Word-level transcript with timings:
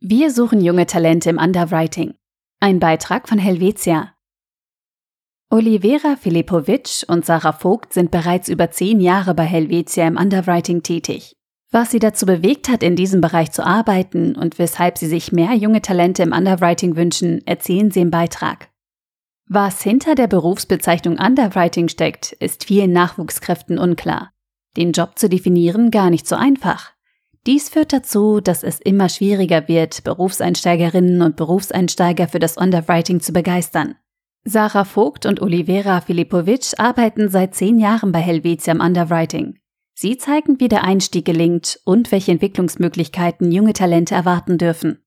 Wir 0.00 0.30
suchen 0.30 0.60
junge 0.60 0.84
Talente 0.84 1.30
im 1.30 1.38
Underwriting. 1.38 2.14
Ein 2.60 2.80
Beitrag 2.80 3.30
von 3.30 3.38
Helvetia. 3.38 4.12
Olivera 5.48 6.16
Filipovic 6.16 7.06
und 7.08 7.24
Sarah 7.24 7.54
Vogt 7.54 7.94
sind 7.94 8.10
bereits 8.10 8.50
über 8.50 8.70
zehn 8.70 9.00
Jahre 9.00 9.34
bei 9.34 9.44
Helvetia 9.44 10.06
im 10.06 10.18
Underwriting 10.18 10.82
tätig. 10.82 11.34
Was 11.70 11.92
sie 11.92 11.98
dazu 11.98 12.26
bewegt 12.26 12.68
hat, 12.68 12.82
in 12.82 12.94
diesem 12.94 13.22
Bereich 13.22 13.52
zu 13.52 13.64
arbeiten 13.64 14.36
und 14.36 14.58
weshalb 14.58 14.98
sie 14.98 15.06
sich 15.06 15.32
mehr 15.32 15.54
junge 15.54 15.80
Talente 15.80 16.22
im 16.22 16.32
Underwriting 16.32 16.94
wünschen, 16.94 17.46
erzählen 17.46 17.90
sie 17.90 18.00
im 18.00 18.10
Beitrag. 18.10 18.68
Was 19.48 19.80
hinter 19.80 20.14
der 20.14 20.26
Berufsbezeichnung 20.26 21.18
Underwriting 21.18 21.88
steckt, 21.88 22.32
ist 22.32 22.64
vielen 22.64 22.92
Nachwuchskräften 22.92 23.78
unklar. 23.78 24.30
Den 24.76 24.92
Job 24.92 25.18
zu 25.18 25.30
definieren 25.30 25.90
gar 25.90 26.10
nicht 26.10 26.28
so 26.28 26.36
einfach. 26.36 26.95
Dies 27.46 27.68
führt 27.68 27.92
dazu, 27.92 28.40
dass 28.40 28.64
es 28.64 28.80
immer 28.80 29.08
schwieriger 29.08 29.68
wird, 29.68 30.02
Berufseinsteigerinnen 30.02 31.22
und 31.22 31.36
Berufseinsteiger 31.36 32.26
für 32.26 32.40
das 32.40 32.56
Underwriting 32.56 33.20
zu 33.20 33.32
begeistern. 33.32 33.94
Sarah 34.44 34.84
Vogt 34.84 35.26
und 35.26 35.40
Olivera 35.40 36.00
Filipovic 36.00 36.72
arbeiten 36.78 37.28
seit 37.28 37.54
zehn 37.54 37.78
Jahren 37.78 38.10
bei 38.10 38.18
Helvetia 38.18 38.72
im 38.72 38.80
Underwriting. 38.80 39.58
Sie 39.94 40.18
zeigen, 40.18 40.58
wie 40.58 40.68
der 40.68 40.82
Einstieg 40.82 41.24
gelingt 41.24 41.80
und 41.84 42.10
welche 42.10 42.32
Entwicklungsmöglichkeiten 42.32 43.52
junge 43.52 43.72
Talente 43.72 44.14
erwarten 44.14 44.58
dürfen. 44.58 44.98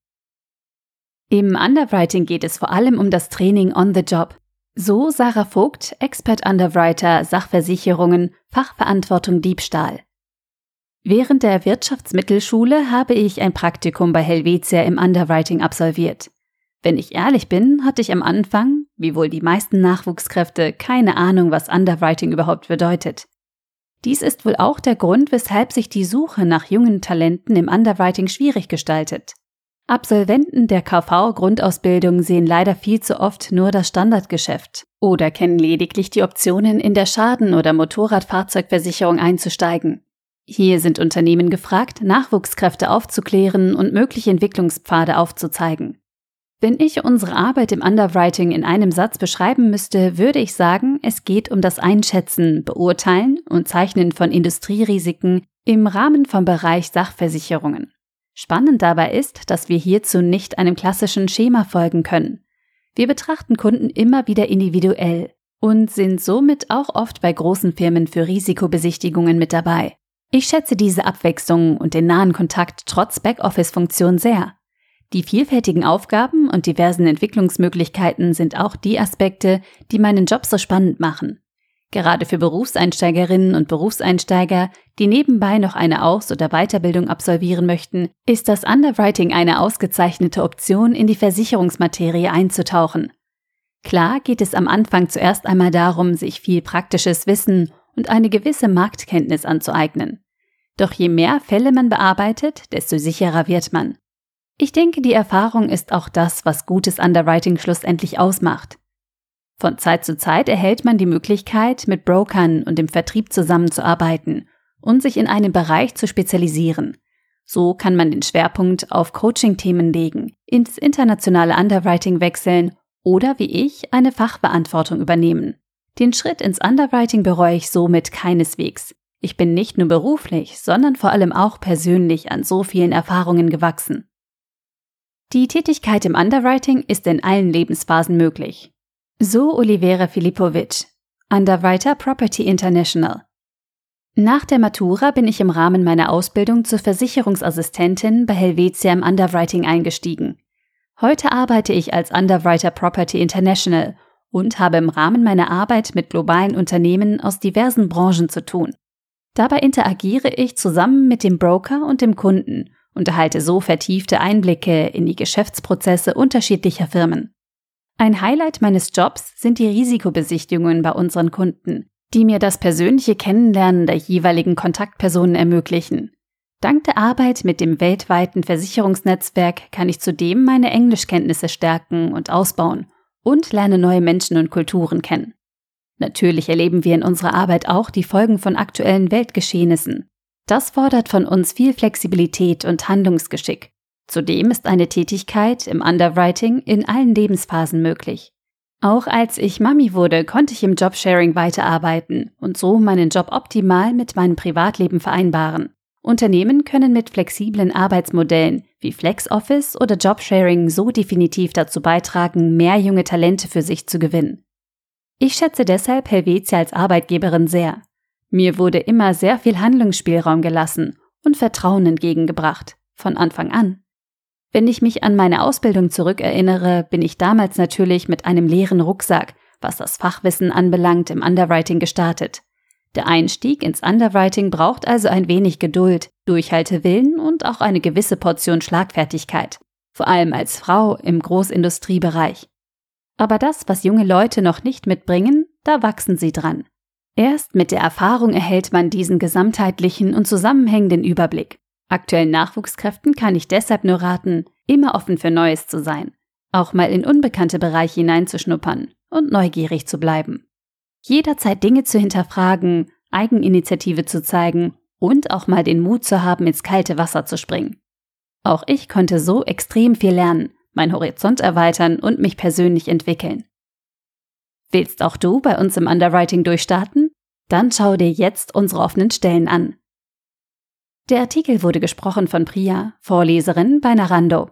Im 1.30 1.56
Underwriting 1.56 2.26
geht 2.26 2.44
es 2.44 2.58
vor 2.58 2.72
allem 2.72 2.98
um 3.00 3.12
das 3.12 3.30
Training 3.30 3.74
on 3.74 3.94
the 3.94 4.02
Job. 4.02 4.40
So 4.76 5.10
Sarah 5.10 5.46
Vogt, 5.46 5.96
Expert 6.00 6.48
Underwriter, 6.48 7.24
Sachversicherungen, 7.26 8.34
Fachverantwortung 8.48 9.42
Diebstahl. 9.42 10.00
Während 11.04 11.44
der 11.44 11.66
Wirtschaftsmittelschule 11.66 12.92
habe 12.92 13.14
ich 13.14 13.42
ein 13.42 13.54
Praktikum 13.54 14.12
bei 14.12 14.22
Helvetia 14.22 14.84
im 14.84 14.98
Underwriting 14.98 15.62
absolviert. 15.62 16.30
Wenn 16.82 16.98
ich 16.98 17.16
ehrlich 17.16 17.50
bin, 17.50 17.84
hatte 17.86 18.02
ich 18.02 18.12
am 18.12 18.24
Anfang, 18.24 18.86
wie 18.96 19.16
wohl 19.16 19.30
die 19.30 19.42
meisten 19.42 19.82
Nachwuchskräfte, 19.82 20.74
keine 20.74 21.18
Ahnung, 21.18 21.52
was 21.52 21.70
Underwriting 21.70 22.32
überhaupt 22.32 22.68
bedeutet. 22.68 23.28
Dies 24.06 24.22
ist 24.22 24.46
wohl 24.46 24.56
auch 24.56 24.80
der 24.80 24.96
Grund, 24.96 25.32
weshalb 25.32 25.74
sich 25.74 25.90
die 25.90 26.06
Suche 26.06 26.46
nach 26.46 26.66
jungen 26.66 27.02
Talenten 27.02 27.56
im 27.58 27.68
Underwriting 27.68 28.28
schwierig 28.28 28.70
gestaltet. 28.70 29.34
Absolventen 29.88 30.68
der 30.68 30.82
KV-Grundausbildung 30.82 32.22
sehen 32.22 32.46
leider 32.46 32.76
viel 32.76 33.00
zu 33.00 33.20
oft 33.20 33.52
nur 33.52 33.72
das 33.72 33.88
Standardgeschäft 33.88 34.86
oder 35.00 35.32
kennen 35.32 35.60
lediglich 35.60 36.12
die 36.12 36.24
Optionen, 36.24 36.80
in 36.80 36.94
der 36.94 37.08
Schaden- 37.08 37.56
oder 37.56 37.74
Motorradfahrzeugversicherung 37.74 39.20
einzusteigen. 39.20 40.06
Hier 40.52 40.80
sind 40.80 40.98
Unternehmen 40.98 41.52
gefragt, 41.52 42.02
Nachwuchskräfte 42.02 42.90
aufzuklären 42.90 43.76
und 43.76 43.94
mögliche 43.94 44.32
Entwicklungspfade 44.32 45.16
aufzuzeigen. 45.16 46.00
Wenn 46.60 46.80
ich 46.80 47.04
unsere 47.04 47.36
Arbeit 47.36 47.72
im 47.72 47.84
Underwriting 47.84 48.52
in 48.52 48.64
einem 48.64 48.92
Satz 48.92 49.20
beschreiben 49.20 49.70
müsste, 49.70 50.18
würde 50.18 50.40
ich 50.40 50.56
sagen, 50.56 50.98
es 51.04 51.24
geht 51.24 51.52
um 51.52 51.62
das 51.62 51.78
Einschätzen, 51.78 52.64
Beurteilen 52.64 53.38
und 53.48 53.68
Zeichnen 53.68 54.12
von 54.12 54.32
Industrierisiken 54.32 55.44
im 55.66 55.86
Rahmen 55.86 56.26
vom 56.26 56.46
Bereich 56.46 56.90
Sachversicherungen. 56.90 57.94
Spannend 58.34 58.82
dabei 58.82 59.12
ist, 59.12 59.52
dass 59.52 59.70
wir 59.70 59.78
hierzu 59.78 60.24
nicht 60.24 60.58
einem 60.58 60.76
klassischen 60.76 61.28
Schema 61.28 61.64
folgen 61.64 62.02
können. 62.02 62.44
Wir 62.96 63.06
betrachten 63.06 63.56
Kunden 63.56 63.92
immer 63.92 64.26
wieder 64.26 64.50
individuell 64.50 65.30
und 65.60 65.92
sind 65.92 66.20
somit 66.20 66.72
auch 66.72 66.96
oft 66.96 67.22
bei 67.22 67.32
großen 67.32 67.74
Firmen 67.74 68.08
für 68.08 68.26
Risikobesichtigungen 68.26 69.38
mit 69.38 69.54
dabei. 69.54 69.99
Ich 70.32 70.46
schätze 70.46 70.76
diese 70.76 71.06
Abwechslung 71.06 71.78
und 71.78 71.96
den 71.96 72.06
nahen 72.06 72.34
Kontakt 72.34 72.84
trotz 72.86 73.20
Backoffice-Funktion 73.20 74.20
sehr. 74.20 74.54
Die 75.12 75.24
vielfältigen 75.24 75.84
Aufgaben 75.84 76.50
und 76.50 76.68
diversen 76.68 77.08
Entwicklungsmöglichkeiten 77.08 78.34
sind 78.36 78.56
auch 78.60 78.76
die 78.76 79.00
Aspekte, 79.00 79.62
die 79.92 79.98
meinen 79.98 80.28
Job 80.28 80.46
so 80.46 80.60
spannend 80.60 81.00
machen. 81.00 81.40
Gerade 81.92 82.28
für 82.28 82.38
Berufseinsteigerinnen 82.38 83.56
und 83.56 83.68
Berufseinsteiger, 83.68 84.70
die 85.00 85.08
nebenbei 85.08 85.58
noch 85.58 85.76
eine 85.76 86.04
Aus- 86.04 86.32
oder 86.32 86.50
Weiterbildung 86.50 87.08
absolvieren 87.08 87.66
möchten, 87.66 88.10
ist 88.28 88.48
das 88.48 88.64
Underwriting 88.64 89.34
eine 89.34 89.60
ausgezeichnete 89.60 90.44
Option, 90.44 90.94
in 90.94 91.08
die 91.08 91.16
Versicherungsmaterie 91.16 92.28
einzutauchen. 92.28 93.12
Klar 93.84 94.20
geht 94.20 94.42
es 94.42 94.54
am 94.54 94.68
Anfang 94.68 95.10
zuerst 95.10 95.48
einmal 95.48 95.72
darum, 95.72 96.14
sich 96.14 96.42
viel 96.42 96.62
praktisches 96.62 97.26
Wissen 97.26 97.72
und 98.00 98.10
eine 98.10 98.30
gewisse 98.30 98.70
Marktkenntnis 98.70 99.44
anzueignen. 99.44 100.24
Doch 100.78 100.94
je 100.94 101.10
mehr 101.10 101.42
Fälle 101.42 101.74
man 101.74 101.90
bearbeitet, 101.90 102.72
desto 102.72 102.98
sicherer 102.98 103.50
wird 103.50 103.74
man. 103.74 103.98
Ich 104.58 104.72
denke, 104.72 105.02
die 105.02 105.12
Erfahrung 105.12 105.68
ist 105.68 105.92
auch 105.92 106.08
das, 106.08 106.46
was 106.46 106.66
gutes 106.66 106.98
Underwriting 106.98 107.58
schlussendlich 107.58 108.18
ausmacht. 108.18 108.78
Von 109.58 109.78
Zeit 109.78 110.06
zu 110.06 110.16
Zeit 110.16 110.48
erhält 110.48 110.86
man 110.86 110.98
die 110.98 111.06
Möglichkeit, 111.06 111.90
mit 111.90 112.06
Brokern 112.06 112.64
und 112.64 112.80
dem 112.80 112.88
Vertrieb 112.88 113.34
zusammenzuarbeiten 113.34 114.48
und 114.80 115.02
sich 115.02 115.18
in 115.18 115.28
einem 115.28 115.52
Bereich 115.52 115.96
zu 115.96 116.08
spezialisieren. 116.08 116.96
So 117.44 117.74
kann 117.74 117.98
man 117.98 118.12
den 118.12 118.22
Schwerpunkt 118.22 118.94
auf 118.94 119.12
Coaching-Themen 119.12 119.92
legen, 119.92 120.38
ins 120.46 120.78
internationale 120.78 121.58
Underwriting 121.58 122.22
wechseln 122.22 122.78
oder 123.04 123.38
wie 123.40 123.66
ich 123.66 123.94
eine 123.94 124.14
Fachbeantwortung 124.14 125.02
übernehmen. 125.02 125.56
Den 126.00 126.14
Schritt 126.14 126.42
ins 126.42 126.60
Underwriting 126.60 127.24
bereue 127.24 127.56
ich 127.56 127.70
somit 127.70 128.14
keineswegs. 128.14 128.96
Ich 129.20 129.36
bin 129.36 129.54
nicht 129.54 129.78
nur 129.78 129.90
beruflich, 129.90 130.60
sondern 130.60 130.96
vor 130.96 131.12
allem 131.12 131.34
auch 131.34 131.60
persönlich 131.60 132.32
an 132.32 132.44
so 132.44 132.64
vielen 132.64 132.94
Erfahrungen 132.94 133.50
gewachsen. 133.50 134.10
Die 135.34 135.48
Tätigkeit 135.48 136.06
im 136.06 136.16
Underwriting 136.16 136.84
ist 136.88 137.06
in 137.06 137.22
allen 137.22 137.52
Lebensphasen 137.52 138.16
möglich. 138.16 138.74
So 139.20 139.58
Olivera 139.58 140.08
Filipovic, 140.08 140.86
Underwriter 141.30 141.96
Property 141.96 142.44
International. 142.44 143.26
Nach 144.16 144.46
der 144.46 144.58
Matura 144.58 145.12
bin 145.12 145.28
ich 145.28 145.42
im 145.42 145.50
Rahmen 145.50 145.84
meiner 145.84 146.12
Ausbildung 146.12 146.64
zur 146.64 146.80
Versicherungsassistentin 146.80 148.26
bei 148.26 148.34
Helvetia 148.34 148.94
im 148.94 149.04
Underwriting 149.04 149.66
eingestiegen. 149.66 150.38
Heute 151.02 151.32
arbeite 151.32 151.74
ich 151.74 151.94
als 151.94 152.12
Underwriter 152.12 152.72
Property 152.72 153.22
International 153.22 153.98
und 154.32 154.60
habe 154.60 154.78
im 154.78 154.90
Rahmen 154.90 155.24
meiner 155.24 155.50
Arbeit 155.52 155.96
mit 155.96 156.10
globalen 156.10 156.56
Unternehmen 156.56 157.20
aus 157.20 157.40
diversen 157.40 157.90
Branchen 157.90 158.30
zu 158.30 158.46
tun. 158.46 158.74
Dabei 159.36 159.60
interagiere 159.60 160.30
ich 160.30 160.58
zusammen 160.58 161.08
mit 161.08 161.24
dem 161.24 161.38
Broker 161.38 161.86
und 161.86 162.02
dem 162.02 162.16
Kunden 162.16 162.72
und 162.94 163.08
erhalte 163.08 163.42
so 163.42 163.62
vertiefte 163.62 164.20
Einblicke 164.20 164.88
in 164.88 165.06
die 165.06 165.16
Geschäftsprozesse 165.16 166.14
unterschiedlicher 166.14 166.88
Firmen. 166.88 167.34
Ein 167.98 168.22
Highlight 168.22 168.62
meines 168.62 168.92
Jobs 168.94 169.34
sind 169.36 169.60
die 169.60 169.68
Risikobesichtigungen 169.68 170.82
bei 170.82 170.92
unseren 170.92 171.32
Kunden, 171.32 171.90
die 172.14 172.26
mir 172.26 172.40
das 172.40 172.58
persönliche 172.58 173.16
Kennenlernen 173.16 173.86
der 173.86 173.96
jeweiligen 173.96 174.56
Kontaktpersonen 174.56 175.36
ermöglichen. 175.36 176.12
Dank 176.62 176.84
der 176.86 176.98
Arbeit 176.98 177.46
mit 177.46 177.62
dem 177.62 177.80
weltweiten 177.80 178.44
Versicherungsnetzwerk 178.44 179.72
kann 179.72 179.88
ich 179.88 180.02
zudem 180.02 180.44
meine 180.44 180.72
Englischkenntnisse 180.72 181.48
stärken 181.48 182.12
und 182.12 182.30
ausbauen 182.30 182.88
und 183.24 183.52
lerne 183.52 183.78
neue 183.78 184.02
Menschen 184.02 184.38
und 184.38 184.50
Kulturen 184.50 185.02
kennen. 185.02 185.34
Natürlich 185.98 186.50
erleben 186.50 186.84
wir 186.86 186.96
in 186.96 187.04
unserer 187.04 187.34
Arbeit 187.34 187.68
auch 187.68 187.90
die 187.90 188.04
Folgen 188.04 188.40
von 188.40 188.56
aktuellen 188.56 189.12
Weltgeschehnissen. 189.12 190.10
Das 190.48 190.72
fordert 190.72 191.10
von 191.10 191.26
uns 191.26 191.52
viel 191.52 191.74
Flexibilität 191.74 192.66
und 192.66 192.88
Handlungsgeschick. 192.90 193.72
Zudem 194.08 194.50
ist 194.50 194.66
eine 194.66 194.90
Tätigkeit 194.90 195.68
im 195.68 195.82
Underwriting 195.82 196.60
in 196.60 196.88
allen 196.88 197.14
Lebensphasen 197.14 197.82
möglich. 197.82 198.32
Auch 198.82 199.08
als 199.08 199.38
ich 199.38 199.60
Mami 199.60 199.94
wurde, 199.94 200.24
konnte 200.24 200.54
ich 200.54 200.64
im 200.64 200.76
Jobsharing 200.76 201.36
weiterarbeiten 201.36 202.32
und 202.40 202.58
so 202.58 202.80
meinen 202.80 203.10
Job 203.10 203.28
optimal 203.32 203.94
mit 203.94 204.16
meinem 204.16 204.38
Privatleben 204.38 205.02
vereinbaren. 205.02 205.74
Unternehmen 206.02 206.64
können 206.64 206.94
mit 206.94 207.10
flexiblen 207.10 207.74
Arbeitsmodellen 207.74 208.64
wie 208.80 208.94
FlexOffice 208.94 209.80
oder 209.80 209.96
Jobsharing 209.96 210.70
so 210.70 210.92
definitiv 210.92 211.54
dazu 211.54 211.82
beitragen, 211.82 212.56
mehr 212.56 212.78
junge 212.78 213.04
Talente 213.04 213.48
für 213.48 213.62
sich 213.62 213.88
zu 213.88 214.00
gewinnen. 214.00 214.46
Ich 215.20 215.34
schätze 215.34 215.66
deshalb 215.66 216.10
Helvetia 216.10 216.60
als 216.60 216.72
Arbeitgeberin 216.72 217.48
sehr. 217.48 217.82
Mir 218.30 218.58
wurde 218.58 218.80
immer 218.80 219.14
sehr 219.14 219.38
viel 219.38 219.60
Handlungsspielraum 219.60 220.42
gelassen 220.42 220.98
und 221.26 221.36
Vertrauen 221.36 221.86
entgegengebracht, 221.86 222.78
von 222.96 223.18
Anfang 223.18 223.52
an. 223.52 223.84
Wenn 224.52 224.68
ich 224.68 224.82
mich 224.82 225.04
an 225.04 225.16
meine 225.16 225.44
Ausbildung 225.44 225.90
zurückerinnere, 225.90 226.88
bin 226.90 227.02
ich 227.02 227.18
damals 227.18 227.58
natürlich 227.58 228.08
mit 228.08 228.26
einem 228.26 228.48
leeren 228.48 228.82
Rucksack, 228.82 229.36
was 229.62 229.78
das 229.78 229.98
Fachwissen 229.98 230.52
anbelangt, 230.52 231.10
im 231.10 231.22
Underwriting 231.22 231.80
gestartet. 231.80 232.42
Der 232.96 233.08
Einstieg 233.08 233.64
ins 233.64 233.82
Underwriting 233.82 234.50
braucht 234.50 234.88
also 234.88 235.10
ein 235.10 235.28
wenig 235.28 235.60
Geduld, 235.60 236.10
Durchhaltewillen 236.26 237.20
und 237.20 237.46
auch 237.46 237.62
eine 237.62 237.82
gewisse 237.82 238.18
Portion 238.18 238.62
Schlagfertigkeit, 238.62 239.60
vor 239.94 240.08
allem 240.08 240.34
als 240.34 240.58
Frau 240.58 240.96
im 240.98 241.20
Großindustriebereich. 241.20 242.48
Aber 243.18 243.38
das, 243.38 243.68
was 243.68 243.84
junge 243.84 244.06
Leute 244.06 244.42
noch 244.42 244.64
nicht 244.64 244.88
mitbringen, 244.88 245.46
da 245.64 245.84
wachsen 245.84 246.18
sie 246.18 246.32
dran. 246.32 246.64
Erst 247.16 247.54
mit 247.54 247.72
der 247.72 247.82
Erfahrung 247.82 248.34
erhält 248.34 248.72
man 248.72 248.90
diesen 248.90 249.20
gesamtheitlichen 249.20 250.14
und 250.14 250.26
zusammenhängenden 250.26 251.04
Überblick. 251.04 251.60
Aktuellen 251.90 252.30
Nachwuchskräften 252.32 253.14
kann 253.14 253.36
ich 253.36 253.48
deshalb 253.48 253.84
nur 253.84 254.02
raten, 254.02 254.46
immer 254.68 254.96
offen 254.96 255.18
für 255.18 255.32
Neues 255.32 255.68
zu 255.68 255.84
sein, 255.84 256.12
auch 256.52 256.72
mal 256.74 256.90
in 256.92 257.06
unbekannte 257.06 257.60
Bereiche 257.60 258.02
hineinzuschnuppern 258.02 258.94
und 259.10 259.32
neugierig 259.32 259.88
zu 259.88 259.98
bleiben. 259.98 260.49
Jederzeit 261.02 261.64
Dinge 261.64 261.84
zu 261.84 262.00
hinterfragen, 262.00 262.92
Eigeninitiative 263.12 264.06
zu 264.06 264.22
zeigen 264.22 264.78
und 265.00 265.32
auch 265.32 265.48
mal 265.48 265.64
den 265.64 265.80
Mut 265.80 266.04
zu 266.04 266.24
haben, 266.24 266.46
ins 266.46 266.64
kalte 266.64 266.98
Wasser 266.98 267.26
zu 267.26 267.38
springen. 267.38 267.82
Auch 268.44 268.64
ich 268.68 268.90
konnte 268.90 269.20
so 269.20 269.44
extrem 269.44 269.96
viel 269.96 270.12
lernen, 270.12 270.54
mein 270.74 270.94
Horizont 270.94 271.40
erweitern 271.40 272.00
und 272.00 272.20
mich 272.20 272.38
persönlich 272.38 272.88
entwickeln. 272.88 273.46
Willst 274.72 275.02
auch 275.02 275.18
du 275.18 275.40
bei 275.40 275.58
uns 275.58 275.78
im 275.78 275.88
Underwriting 275.88 276.44
durchstarten? 276.44 277.12
Dann 277.48 277.72
schau 277.72 277.98
dir 277.98 278.12
jetzt 278.12 278.54
unsere 278.54 278.82
offenen 278.82 279.10
Stellen 279.10 279.48
an. 279.48 279.76
Der 281.10 281.22
Artikel 281.22 281.64
wurde 281.64 281.80
gesprochen 281.80 282.28
von 282.28 282.46
Priya, 282.46 282.94
Vorleserin 283.02 283.82
bei 283.82 283.96
Narando. 283.96 284.52